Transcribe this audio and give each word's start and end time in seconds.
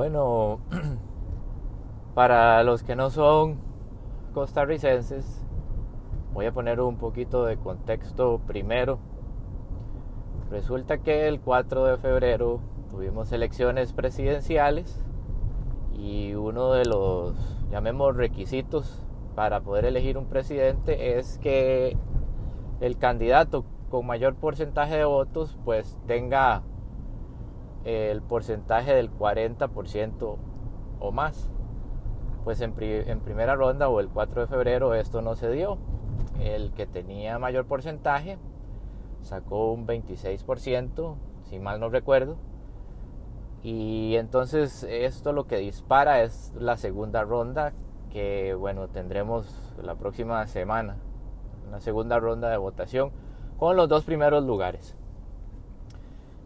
Bueno, 0.00 0.60
para 2.14 2.62
los 2.62 2.82
que 2.82 2.96
no 2.96 3.10
son 3.10 3.58
costarricenses, 4.32 5.44
voy 6.32 6.46
a 6.46 6.52
poner 6.52 6.80
un 6.80 6.96
poquito 6.96 7.44
de 7.44 7.58
contexto 7.58 8.40
primero. 8.46 8.98
Resulta 10.48 11.02
que 11.02 11.28
el 11.28 11.38
4 11.42 11.84
de 11.84 11.98
febrero 11.98 12.60
tuvimos 12.88 13.30
elecciones 13.32 13.92
presidenciales 13.92 15.04
y 15.92 16.32
uno 16.32 16.72
de 16.72 16.86
los, 16.86 17.34
llamemos, 17.70 18.16
requisitos 18.16 19.06
para 19.34 19.60
poder 19.60 19.84
elegir 19.84 20.16
un 20.16 20.30
presidente 20.30 21.18
es 21.18 21.36
que 21.42 21.98
el 22.80 22.96
candidato 22.96 23.66
con 23.90 24.06
mayor 24.06 24.34
porcentaje 24.36 24.96
de 24.96 25.04
votos 25.04 25.58
pues 25.66 25.98
tenga 26.06 26.62
el 27.84 28.22
porcentaje 28.22 28.94
del 28.94 29.10
40% 29.12 30.36
o 31.00 31.12
más. 31.12 31.48
Pues 32.44 32.60
en, 32.60 32.72
primera 32.72 33.54
ronda 33.54 33.88
o 33.88 34.00
el 34.00 34.08
4 34.08 34.42
de 34.42 34.46
febrero 34.46 34.94
esto 34.94 35.22
no 35.22 35.34
se 35.34 35.50
dio. 35.50 35.78
El 36.40 36.72
que 36.72 36.86
tenía 36.86 37.38
mayor 37.38 37.66
porcentaje 37.66 38.38
sacó 39.20 39.72
un 39.72 39.86
26%, 39.86 41.16
si 41.44 41.58
mal 41.58 41.80
no 41.80 41.90
recuerdo. 41.90 42.36
Y 43.62 44.16
entonces 44.16 44.84
esto 44.84 45.32
lo 45.32 45.46
que 45.46 45.58
dispara 45.58 46.22
es 46.22 46.54
la 46.58 46.78
segunda 46.78 47.22
ronda 47.24 47.74
que 48.10 48.54
bueno 48.54 48.88
tendremos 48.88 49.46
la 49.82 49.94
próxima 49.96 50.46
semana. 50.46 50.96
Una 51.68 51.80
segunda 51.80 52.18
ronda 52.18 52.48
de 52.50 52.56
votación 52.56 53.12
con 53.58 53.76
los 53.76 53.88
dos 53.88 54.04
primeros 54.04 54.44
lugares. 54.44 54.96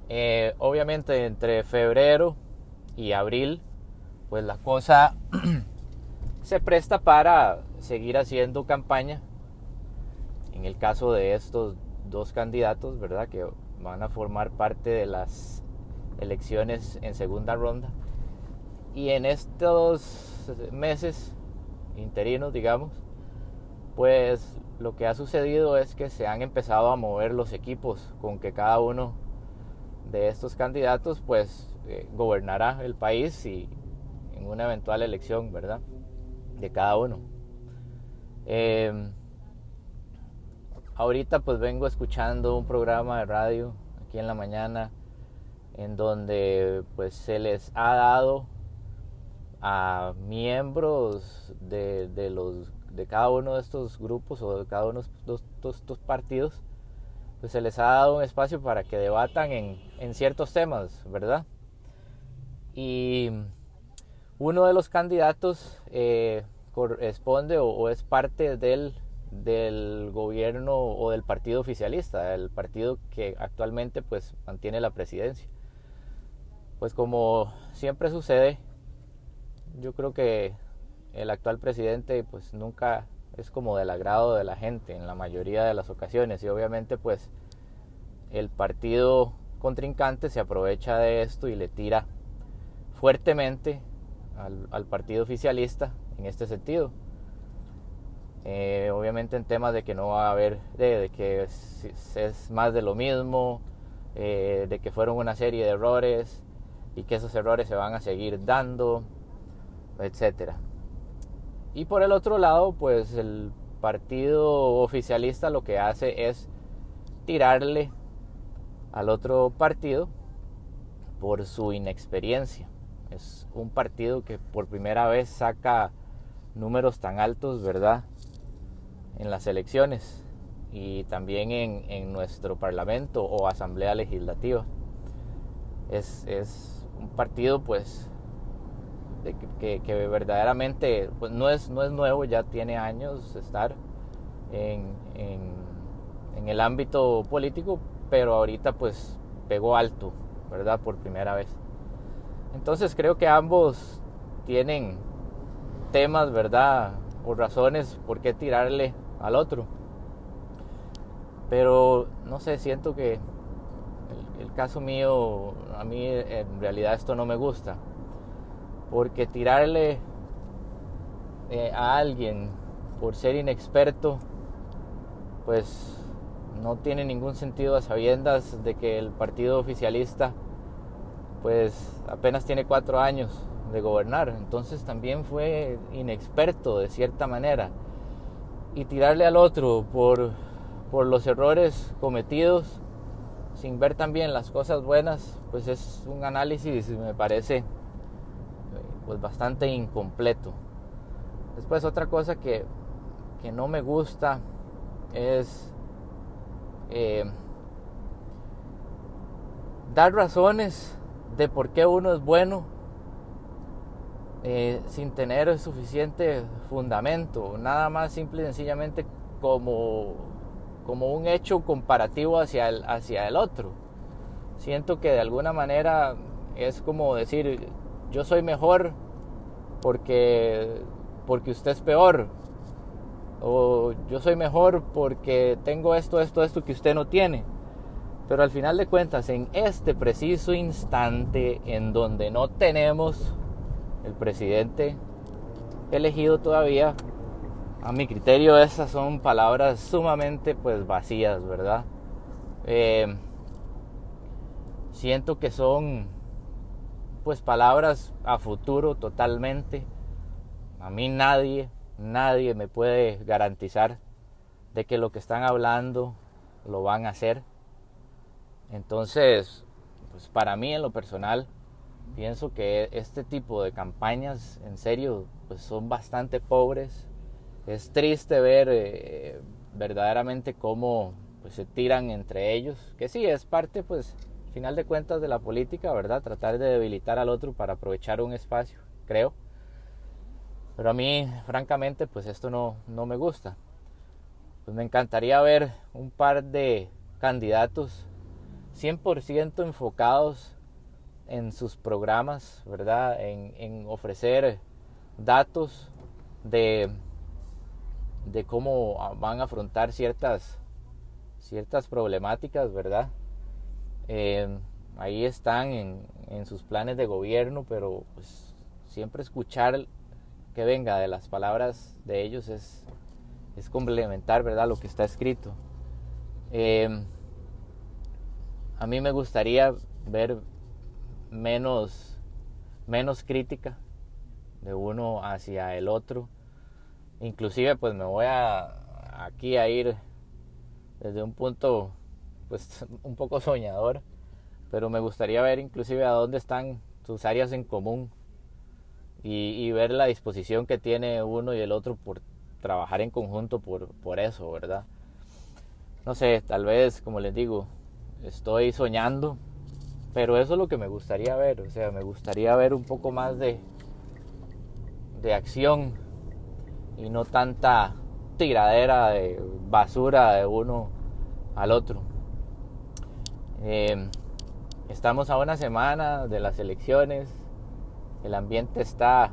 Eh, 0.09 0.55
obviamente 0.59 1.27
entre 1.27 1.65
febrero 1.65 2.37
y 2.97 3.13
abril, 3.13 3.63
pues 4.29 4.45
la 4.45 4.59
cosa 4.59 5.17
se 6.43 6.61
presta 6.61 7.01
para 7.01 7.63
seguir 7.79 8.19
haciendo 8.19 8.67
campaña. 8.67 9.23
En 10.53 10.65
el 10.65 10.77
caso 10.77 11.13
de 11.13 11.35
estos 11.35 11.77
dos 12.09 12.33
candidatos, 12.33 13.01
¿verdad? 13.01 13.29
Que 13.29 13.47
van 13.81 14.03
a 14.03 14.09
formar 14.09 14.51
parte 14.51 14.91
de 14.91 15.07
las 15.07 15.63
elecciones 16.21 16.99
en 17.03 17.15
segunda 17.15 17.55
ronda. 17.57 17.91
Y 18.95 19.11
en 19.11 19.27
estos 19.27 20.53
meses 20.71 21.35
interinos, 21.97 22.53
digamos, 22.53 22.93
pues 23.97 24.57
lo 24.79 24.97
que 24.97 25.07
ha 25.07 25.15
sucedido 25.15 25.77
es 25.77 25.95
que 25.95 26.11
se 26.11 26.27
han 26.27 26.43
empezado 26.43 26.91
a 26.91 26.97
mover 26.97 27.33
los 27.33 27.53
equipos 27.53 28.13
con 28.21 28.39
que 28.39 28.53
cada 28.53 28.81
uno 28.81 29.15
de 30.11 30.29
estos 30.29 30.55
candidatos 30.57 31.21
pues 31.21 31.69
eh, 31.87 32.09
gobernará 32.15 32.85
el 32.85 32.95
país 32.95 33.45
y 33.47 33.69
en 34.35 34.47
una 34.47 34.65
eventual 34.65 35.03
elección, 35.03 35.53
¿verdad? 35.53 35.81
De 36.61 36.71
cada 36.71 36.97
uno. 36.97 37.19
Em, 38.47 39.13
ahorita 40.95 41.41
pues 41.41 41.59
vengo 41.59 41.87
escuchando 41.87 42.57
un 42.57 42.67
programa 42.67 43.19
de 43.19 43.27
radio 43.27 43.75
aquí 44.07 44.19
en 44.19 44.27
la 44.27 44.35
mañana 44.35 44.91
en 45.77 45.97
donde 45.97 46.85
pues 46.95 47.15
se 47.15 47.39
les 47.39 47.73
ha 47.75 47.95
dado 47.95 48.47
a 49.61 50.13
miembros 50.27 51.55
de, 51.61 52.09
de 52.09 52.31
los 52.31 52.73
de 52.95 53.07
cada 53.07 53.29
uno 53.31 53.55
de 53.55 53.61
estos 53.61 53.99
grupos 53.99 54.41
o 54.41 54.59
de 54.59 54.67
cada 54.67 54.87
uno 54.87 55.03
de 55.03 55.35
estos, 55.71 55.99
partidos, 55.99 56.63
pues 57.45 57.53
se 57.53 57.61
les 57.61 57.79
ha 57.79 57.83
dado 57.83 58.17
un 58.17 58.23
espacio 58.23 58.63
para 58.63 58.85
que 58.85 58.97
debatan 58.97 59.53
en, 59.53 59.79
en 59.99 60.15
ciertos 60.15 60.55
temas, 60.55 61.05
¿verdad? 61.11 61.45
Y 62.73 63.33
uno 64.39 64.65
de 64.65 64.73
los 64.73 64.89
candidatos 64.89 65.79
eh, 65.89 66.47
corresponde 66.73 67.59
o, 67.59 67.91
es 67.91 68.03
parte 68.03 68.57
del, 68.57 68.95
del 69.31 70.11
gobierno 70.11 70.75
o 70.75 71.11
del 71.11 71.23
partido 71.23 71.61
oficialista, 71.61 72.35
el 72.35 72.49
partido 72.49 72.99
que 73.11 73.37
actualmente 73.39 74.01
pues 74.01 74.35
mantiene 74.47 74.81
la 74.81 74.93
presidencia. 74.93 75.47
Pues 76.79 76.95
como 76.95 77.53
siempre 77.75 78.09
sucede, 78.09 78.59
yo 79.83 79.93
creo 79.93 80.15
que 80.15 80.55
el 81.13 81.29
actual 81.29 81.59
presidente 81.59 82.25
pues 82.25 82.55
nunca 82.55 83.07
es 83.37 83.51
como 83.51 83.77
del 83.77 83.91
agrado 83.91 84.35
de 84.35 84.45
la 84.45 84.57
gente 84.57 84.97
en 84.97 85.07
la 85.07 85.15
mayoría 85.15 85.65
de 85.65 85.75
las 85.75 85.91
ocasiones 85.91 86.43
y 86.43 86.49
obviamente 86.49 86.97
pues 86.99 87.31
el 88.31 88.49
partido 88.49 89.33
contrincante 89.59 90.29
se 90.31 90.41
aprovecha 90.41 90.99
de 90.99 91.23
esto 91.23 91.49
y 91.49 91.57
le 91.57 91.69
tira 91.69 92.07
fuertemente 93.01 93.81
al, 94.37 94.85
partido 94.87 95.23
oficialista 95.23 95.93
en 96.19 96.27
este 96.27 96.47
sentido. 96.47 96.91
Eh, 98.45 98.91
obviamente 98.93 99.37
en 99.37 99.45
temas 99.45 99.73
de 99.73 99.85
que 99.85 99.95
no 99.95 100.09
va 100.09 100.29
a 100.29 100.33
haber, 100.33 100.59
de, 100.77 101.11
que 101.17 101.43
es, 101.43 102.51
más 102.51 102.75
de 102.75 102.83
lo 102.83 102.95
mismo, 102.95 103.63
eh, 104.17 104.67
de 104.69 104.81
que 104.81 104.91
fueron 104.91 105.17
una 105.17 105.35
serie 105.35 105.65
de 105.65 105.71
errores 105.71 106.43
y 106.95 107.05
que 107.05 107.15
esos 107.15 107.35
errores 107.35 107.69
se 107.69 107.75
van 107.75 107.95
a 107.95 108.01
seguir 108.01 108.45
dando, 108.45 109.03
etcétera. 109.99 110.57
Y 111.75 111.87
por 111.87 112.03
el 112.05 112.13
otro 112.13 112.39
lado, 112.39 112.73
pues 112.73 113.15
el 113.15 113.53
partido 113.81 114.77
oficialista 114.77 115.51
lo 115.51 115.65
que 115.65 115.79
hace 115.79 116.29
es 116.29 116.49
tirarle 117.27 117.91
al 118.93 119.09
otro 119.09 119.51
partido 119.51 120.09
por 121.21 121.45
su 121.47 121.73
inexperiencia. 121.73 122.69
Es 123.11 123.49
un 123.53 123.71
partido 123.71 124.23
que 124.23 124.39
por 124.39 124.69
primera 124.69 125.09
vez 125.09 125.29
saca 125.29 125.91
números 126.55 127.01
tan 127.01 127.19
altos, 127.19 127.63
¿verdad? 127.63 128.05
En 129.19 129.31
las 129.31 129.49
elecciones 129.49 130.25
y 130.73 131.05
también 131.05 131.51
en, 131.51 132.13
nuestro 132.13 132.57
parlamento 132.57 133.25
o 133.25 133.49
asamblea 133.49 133.95
legislativa. 133.97 134.65
Es, 135.91 136.25
es 136.27 136.89
un 136.99 137.09
partido 137.09 137.63
pues 137.63 138.09
que, 139.33 140.09
verdaderamente 140.09 141.09
pues 141.19 141.33
no, 141.33 141.49
es, 141.49 141.71
no 141.71 141.83
es 141.83 141.91
nuevo, 141.91 142.25
ya 142.25 142.43
tiene 142.43 142.77
años 142.77 143.35
estar 143.37 143.75
en, 144.53 144.87
en, 145.15 146.49
el 146.49 146.61
ámbito 146.61 147.23
político, 147.31 147.79
pero 148.11 148.35
ahorita 148.35 148.73
pues 148.73 149.19
pegó 149.49 149.77
alto, 149.79 150.13
¿verdad? 150.51 150.79
Por 150.79 150.97
primera 150.97 151.35
vez. 151.35 151.49
Entonces 152.55 152.95
creo 152.95 153.17
que 153.17 153.27
ambos 153.27 153.99
tienen 154.45 154.99
temas, 155.91 156.33
¿verdad? 156.33 156.93
O 157.25 157.35
razones 157.35 157.99
por 158.07 158.21
qué 158.21 158.35
tirarle 158.35 158.93
al 159.21 159.37
otro. 159.37 159.65
Pero 161.49 162.09
no 162.27 162.41
sé, 162.41 162.59
siento 162.59 162.95
que 162.95 163.19
el 164.39 164.53
caso 164.53 164.83
mío, 164.83 165.55
a 165.79 165.85
mí 165.85 166.07
en 166.07 166.61
realidad 166.61 166.93
esto 166.93 167.15
no 167.15 167.25
me 167.25 167.37
gusta 167.37 167.77
porque 168.91 169.27
tirarle 169.27 169.99
eh, 171.51 171.73
a 171.75 171.97
alguien 171.97 172.51
por 173.01 173.17
ser 173.17 173.35
inexperto, 173.35 174.19
pues 175.45 175.99
no 176.63 176.77
tiene 176.77 177.05
ningún 177.05 177.35
sentido 177.35 177.77
a 177.77 177.83
sabiendas 177.83 178.63
de 178.65 178.75
que 178.75 178.99
el 178.99 179.11
partido 179.11 179.59
oficialista 179.59 180.33
pues 181.43 181.93
apenas 182.09 182.47
tiene 182.47 182.65
cuatro 182.65 183.01
años 183.01 183.39
de 183.71 183.83
gobernar, 183.83 184.31
entonces 184.31 184.83
también 184.85 185.27
fue 185.27 185.79
inexperto 185.93 186.79
de 186.79 186.89
cierta 186.89 187.27
manera. 187.27 187.69
Y 188.75 188.87
tirarle 188.87 189.27
al 189.27 189.37
otro 189.37 189.85
por, 189.93 190.31
por 190.91 191.05
los 191.05 191.27
errores 191.27 191.93
cometidos 192.01 192.81
sin 193.57 193.79
ver 193.79 193.95
también 193.95 194.33
las 194.33 194.51
cosas 194.51 194.83
buenas, 194.83 195.39
pues 195.51 195.69
es 195.69 196.03
un 196.07 196.25
análisis, 196.25 196.89
me 196.89 197.13
parece, 197.13 197.63
pues 199.07 199.21
bastante 199.21 199.69
incompleto. 199.69 200.53
Después 201.57 201.85
otra 201.85 202.07
cosa 202.07 202.37
que, 202.37 202.65
que 203.43 203.53
no 203.53 203.69
me 203.69 203.81
gusta 203.81 204.41
es 205.13 205.73
eh, 206.91 207.25
dar 209.95 210.13
razones 210.13 210.99
de 211.37 211.49
por 211.49 211.71
qué 211.71 211.87
uno 211.87 212.13
es 212.13 212.25
bueno 212.25 212.65
eh, 214.43 214.83
sin 214.89 215.13
tener 215.13 215.59
suficiente 215.59 216.43
fundamento, 216.69 217.57
nada 217.59 217.89
más 217.89 218.13
simple 218.13 218.43
y 218.43 218.45
sencillamente 218.47 219.07
como, 219.41 220.15
como 220.87 221.15
un 221.15 221.27
hecho 221.27 221.61
comparativo 221.61 222.39
hacia 222.39 222.69
el, 222.69 222.85
hacia 222.85 223.27
el 223.27 223.37
otro. 223.37 223.71
Siento 224.59 225.01
que 225.01 225.13
de 225.13 225.21
alguna 225.21 225.53
manera 225.53 226.15
es 226.57 226.83
como 226.83 227.15
decir, 227.15 227.69
yo 228.11 228.25
soy 228.25 228.43
mejor 228.43 228.93
porque, 229.83 230.81
porque 231.27 231.51
usted 231.51 231.73
es 231.73 231.81
peor. 231.81 232.29
O 233.41 233.93
yo 234.09 234.21
soy 234.21 234.37
mejor 234.37 234.83
porque 234.95 235.59
tengo 235.65 235.95
esto, 235.95 236.21
esto, 236.21 236.43
esto 236.43 236.65
que 236.65 236.73
usted 236.73 236.95
no 236.95 237.07
tiene. 237.07 237.45
Pero 238.29 238.43
al 238.43 238.51
final 238.51 238.79
de 238.79 238.87
cuentas, 238.87 239.29
en 239.29 239.49
este 239.53 239.95
preciso 239.95 240.55
instante 240.55 241.61
en 241.67 241.93
donde 241.93 242.31
no 242.31 242.49
tenemos 242.49 243.35
el 244.05 244.13
presidente 244.15 244.97
elegido 245.91 246.39
todavía. 246.39 246.95
A 247.83 247.93
mi 247.93 248.07
criterio 248.07 248.57
esas 248.57 248.91
son 248.91 249.21
palabras 249.21 249.79
sumamente 249.79 250.55
pues 250.55 250.87
vacías, 250.87 251.47
¿verdad? 251.47 251.85
Eh, 252.67 253.15
siento 254.93 255.39
que 255.39 255.51
son 255.51 256.07
pues 257.25 257.41
palabras 257.41 258.13
a 258.23 258.39
futuro 258.39 258.95
totalmente. 258.95 259.83
A 260.79 260.91
mí 260.91 261.09
nadie, 261.09 261.71
nadie 261.99 262.55
me 262.55 262.69
puede 262.69 263.25
garantizar 263.25 263.99
de 264.75 264.85
que 264.85 264.99
lo 264.99 265.11
que 265.11 265.19
están 265.19 265.43
hablando 265.43 266.15
lo 266.67 266.83
van 266.83 267.07
a 267.07 267.11
hacer. 267.11 267.43
Entonces, 268.71 269.65
pues 270.11 270.29
para 270.29 270.57
mí 270.57 270.75
en 270.75 270.83
lo 270.83 270.91
personal, 270.91 271.47
pienso 272.15 272.53
que 272.53 272.91
este 272.93 273.25
tipo 273.25 273.63
de 273.63 273.73
campañas 273.73 274.61
en 274.65 274.77
serio 274.77 275.27
pues 275.49 275.63
son 275.63 275.89
bastante 275.89 276.41
pobres. 276.41 277.09
Es 277.67 277.91
triste 277.91 278.41
ver 278.41 278.69
eh, 278.71 279.41
verdaderamente 279.75 280.53
cómo 280.53 281.15
pues, 281.41 281.55
se 281.55 281.65
tiran 281.65 282.11
entre 282.11 282.53
ellos, 282.53 282.95
que 282.99 283.09
sí 283.09 283.25
es 283.25 283.47
parte 283.47 283.83
pues 283.83 284.15
final 284.55 284.77
de 284.77 284.85
cuentas 284.85 285.21
de 285.21 285.27
la 285.27 285.41
política, 285.41 285.93
¿verdad? 285.93 286.23
Tratar 286.23 286.59
de 286.59 286.67
debilitar 286.67 287.19
al 287.19 287.29
otro 287.29 287.53
para 287.53 287.73
aprovechar 287.73 288.21
un 288.21 288.33
espacio, 288.33 288.79
creo. 289.05 289.35
Pero 290.77 290.91
a 290.91 290.95
mí, 290.95 291.29
francamente, 291.45 292.07
pues 292.07 292.27
esto 292.27 292.51
no, 292.51 292.77
no 292.87 293.05
me 293.05 293.17
gusta. 293.17 293.57
Pues 294.65 294.77
me 294.77 294.85
encantaría 294.85 295.41
ver 295.43 295.73
un 295.93 296.11
par 296.11 296.45
de 296.45 296.89
candidatos 297.19 298.07
100% 298.77 299.65
enfocados 299.65 300.55
en 301.27 301.51
sus 301.51 301.77
programas, 301.77 302.63
¿verdad? 302.65 303.21
En, 303.21 303.87
ofrecer 303.89 304.61
datos 305.19 305.91
de, 306.45 306.91
de 308.27 308.45
cómo 308.45 309.17
van 309.19 309.41
a 309.41 309.45
afrontar 309.45 309.91
ciertas, 309.91 310.61
ciertas 311.39 311.89
problemáticas, 311.89 312.73
¿verdad? 312.73 313.09
Eh, 314.09 314.59
ahí 314.97 315.25
están 315.25 315.73
en, 315.73 316.47
sus 316.47 316.63
planes 316.63 316.97
de 316.97 317.07
gobierno, 317.07 317.65
pero 317.69 318.05
pues, 318.15 318.55
siempre 318.87 319.23
escuchar 319.23 319.87
que 320.55 320.65
venga 320.65 320.99
de 320.99 321.09
las 321.09 321.29
palabras 321.29 321.97
de 322.05 322.23
ellos 322.23 322.49
es, 322.49 322.85
complementar, 323.71 324.43
¿verdad? 324.43 324.69
Lo 324.69 324.77
que 324.77 324.87
está 324.87 325.05
escrito. 325.05 325.53
Eh, 326.53 326.89
a 328.79 328.87
mí 328.87 329.01
me 329.01 329.13
gustaría 329.13 329.75
ver 330.07 330.39
menos, 331.31 332.19
menos 332.87 333.25
crítica 333.25 333.79
de 334.63 334.75
uno 334.75 335.25
hacia 335.25 335.77
el 335.77 335.89
otro. 335.89 336.29
Inclusive 337.21 337.77
pues 337.77 337.95
me 337.95 338.05
voy 338.05 338.27
a 338.27 338.75
aquí 339.25 339.57
a 339.57 339.69
ir 339.69 339.97
desde 341.01 341.23
un 341.23 341.33
punto 341.33 341.93
pues 342.49 342.85
un 343.03 343.17
poco 343.17 343.41
soñador, 343.41 344.03
pero 344.71 344.91
me 344.91 345.01
gustaría 345.01 345.43
ver 345.43 345.59
inclusive 345.59 346.05
a 346.05 346.11
dónde 346.11 346.39
están 346.39 346.81
sus 347.07 347.25
áreas 347.25 347.53
en 347.53 347.65
común 347.65 348.11
y, 349.23 349.73
ver 349.73 349.91
la 349.91 350.05
disposición 350.05 350.67
que 350.67 350.77
tiene 350.77 351.23
uno 351.23 351.55
y 351.55 351.61
el 351.61 351.73
otro 351.73 351.97
por 351.97 352.21
trabajar 352.61 353.01
en 353.01 353.09
conjunto 353.09 353.59
por, 353.59 353.89
por 354.03 354.21
eso, 354.21 354.51
¿verdad? 354.53 354.85
No 356.05 356.15
sé, 356.15 356.43
tal 356.47 356.67
vez, 356.67 357.01
como 357.01 357.21
les 357.21 357.35
digo, 357.35 357.67
estoy 358.23 358.73
soñando, 358.73 359.39
pero 360.13 360.37
eso 360.37 360.53
es 360.53 360.59
lo 360.59 360.69
que 360.69 360.77
me 360.77 360.89
gustaría 360.89 361.37
ver, 361.37 361.63
o 361.63 361.71
sea, 361.71 361.91
me 361.91 362.03
gustaría 362.03 362.55
ver 362.55 362.75
un 362.75 362.85
poco 362.85 363.13
más 363.13 363.39
de, 363.39 363.59
de 365.23 365.33
acción 365.33 365.95
y 366.99 367.09
no 367.09 367.25
tanta 367.25 367.95
tiradera 368.37 369.09
de 369.09 369.41
basura 369.71 370.35
de 370.35 370.45
uno 370.45 370.91
al 371.57 371.73
otro. 371.73 372.14
Eh, 373.67 374.11
estamos 374.91 375.31
a 375.31 375.39
una 375.39 375.57
semana 375.57 376.27
de 376.27 376.39
las 376.39 376.59
elecciones, 376.59 377.31
el 378.23 378.35
ambiente 378.35 378.83
está 378.83 379.31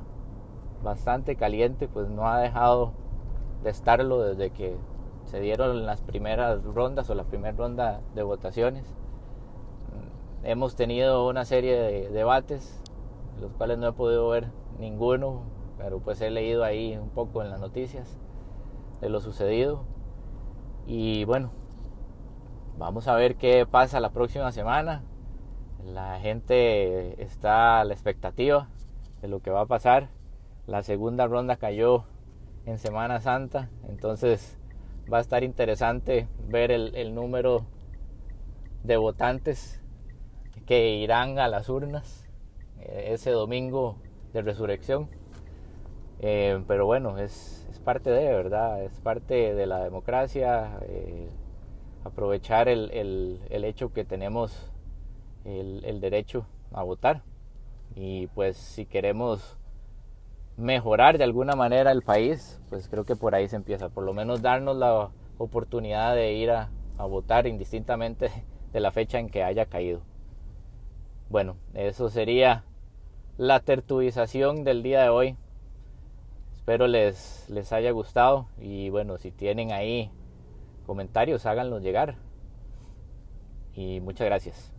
bastante 0.82 1.36
caliente, 1.36 1.90
pues 1.90 2.08
no 2.08 2.30
ha 2.30 2.40
dejado 2.40 2.94
de 3.62 3.72
estarlo 3.72 4.22
desde 4.22 4.52
que 4.52 4.78
se 5.26 5.42
dieron 5.42 5.86
las 5.86 6.00
primeras 6.00 6.64
rondas 6.64 7.10
o 7.10 7.16
la 7.16 7.26
primera 7.26 7.58
ronda 7.58 8.00
de 8.16 8.24
votaciones. 8.24 8.86
Hemos 10.44 10.78
tenido 10.78 11.28
una 11.28 11.44
serie 11.44 11.78
de 11.78 12.08
debates, 12.08 12.82
los 13.42 13.52
cuales 13.52 13.80
no 13.80 13.90
he 13.90 13.94
podido 13.94 14.30
ver 14.30 14.48
ninguno, 14.80 15.42
pero 15.78 16.00
pues 16.00 16.22
he 16.22 16.30
leído 16.30 16.64
ahí 16.64 16.96
un 16.96 17.10
poco 17.10 17.42
en 17.42 17.50
las 17.50 17.60
noticias 17.60 18.18
de 19.02 19.10
lo 19.10 19.20
sucedido. 19.20 19.84
Y 20.88 21.26
bueno, 21.26 21.52
vamos 22.82 23.08
a 23.08 23.14
ver 23.14 23.36
qué 23.36 23.68
pasa 23.68 24.00
la 24.00 24.10
próxima 24.10 24.52
semana. 24.52 25.04
La 25.86 26.20
gente 26.20 27.22
está 27.22 27.80
a 27.80 27.84
la 27.84 27.94
expectativa 27.94 28.70
de 29.22 29.28
lo 29.28 29.40
que 29.40 29.52
va 29.52 29.62
a 29.62 29.66
pasar. 29.68 30.10
La 30.66 30.82
segunda 30.82 31.28
ronda 31.28 31.58
cayó 31.58 32.06
en 32.66 32.80
Semana 32.80 33.22
Santa, 33.22 33.70
entonces 33.88 34.58
va 35.12 35.20
a 35.20 35.22
estar 35.22 35.44
interesante 35.44 36.28
ver 36.48 36.72
el, 36.72 37.14
número 37.14 37.66
de 38.84 38.98
votantes 38.98 39.80
que 40.66 40.96
irán 40.96 41.38
a 41.38 41.48
las 41.48 41.70
urnas 41.70 42.28
eh, 42.80 43.10
ese 43.14 43.30
domingo 43.30 43.98
de 44.34 44.42
resurrección. 44.42 45.08
Eh, 46.20 46.64
pero 46.68 46.88
bueno, 46.88 47.20
es, 47.20 47.60
parte 47.84 48.10
de, 48.10 48.26
¿verdad? 48.34 48.84
Es 48.84 49.00
parte 49.02 49.54
de 49.54 49.66
la 49.68 49.84
democracia. 49.84 50.80
Eh, 50.84 51.30
aprovechar 52.04 52.68
el, 52.68 52.92
el, 53.50 53.64
hecho 53.64 53.94
que 53.94 54.06
tenemos 54.06 54.72
el, 55.46 55.84
el 55.86 56.02
derecho 56.02 56.46
a 56.72 56.84
votar. 56.84 57.24
Y 57.96 58.28
pues 58.28 58.58
si 58.58 58.86
queremos 58.86 59.58
mejorar 60.58 61.18
de 61.18 61.24
alguna 61.24 61.56
manera 61.56 61.92
el 61.92 62.04
país, 62.04 62.60
pues 62.70 62.88
creo 62.88 63.06
que 63.06 63.16
por 63.16 63.36
ahí 63.36 63.48
se 63.48 63.56
empieza, 63.56 63.90
por 63.90 64.04
lo 64.04 64.14
menos 64.14 64.42
darnos 64.42 64.78
la 64.78 65.10
oportunidad 65.38 66.16
de 66.16 66.34
ir 66.34 66.52
a, 66.52 66.70
votar 66.98 67.48
indistintamente 67.48 68.30
de 68.72 68.80
la 68.80 68.92
fecha 68.92 69.18
en 69.18 69.28
que 69.28 69.42
haya 69.42 69.66
caído. 69.66 70.02
Bueno, 71.32 71.56
eso 71.74 72.10
sería 72.10 72.64
la 73.40 73.60
tertuización 73.60 74.64
del 74.64 74.84
día 74.84 75.02
de 75.02 75.10
hoy. 75.10 75.36
Espero 76.54 76.86
les, 76.86 77.50
les 77.50 77.74
haya 77.74 77.90
gustado 77.90 78.50
y 78.60 78.92
bueno, 78.92 79.18
si 79.18 79.32
tienen 79.32 79.72
ahí 79.72 80.12
comentarios, 80.86 81.46
háganlos 81.46 81.82
llegar. 81.82 82.16
Y 83.74 84.00
muchas 84.02 84.26
gracias. 84.26 84.74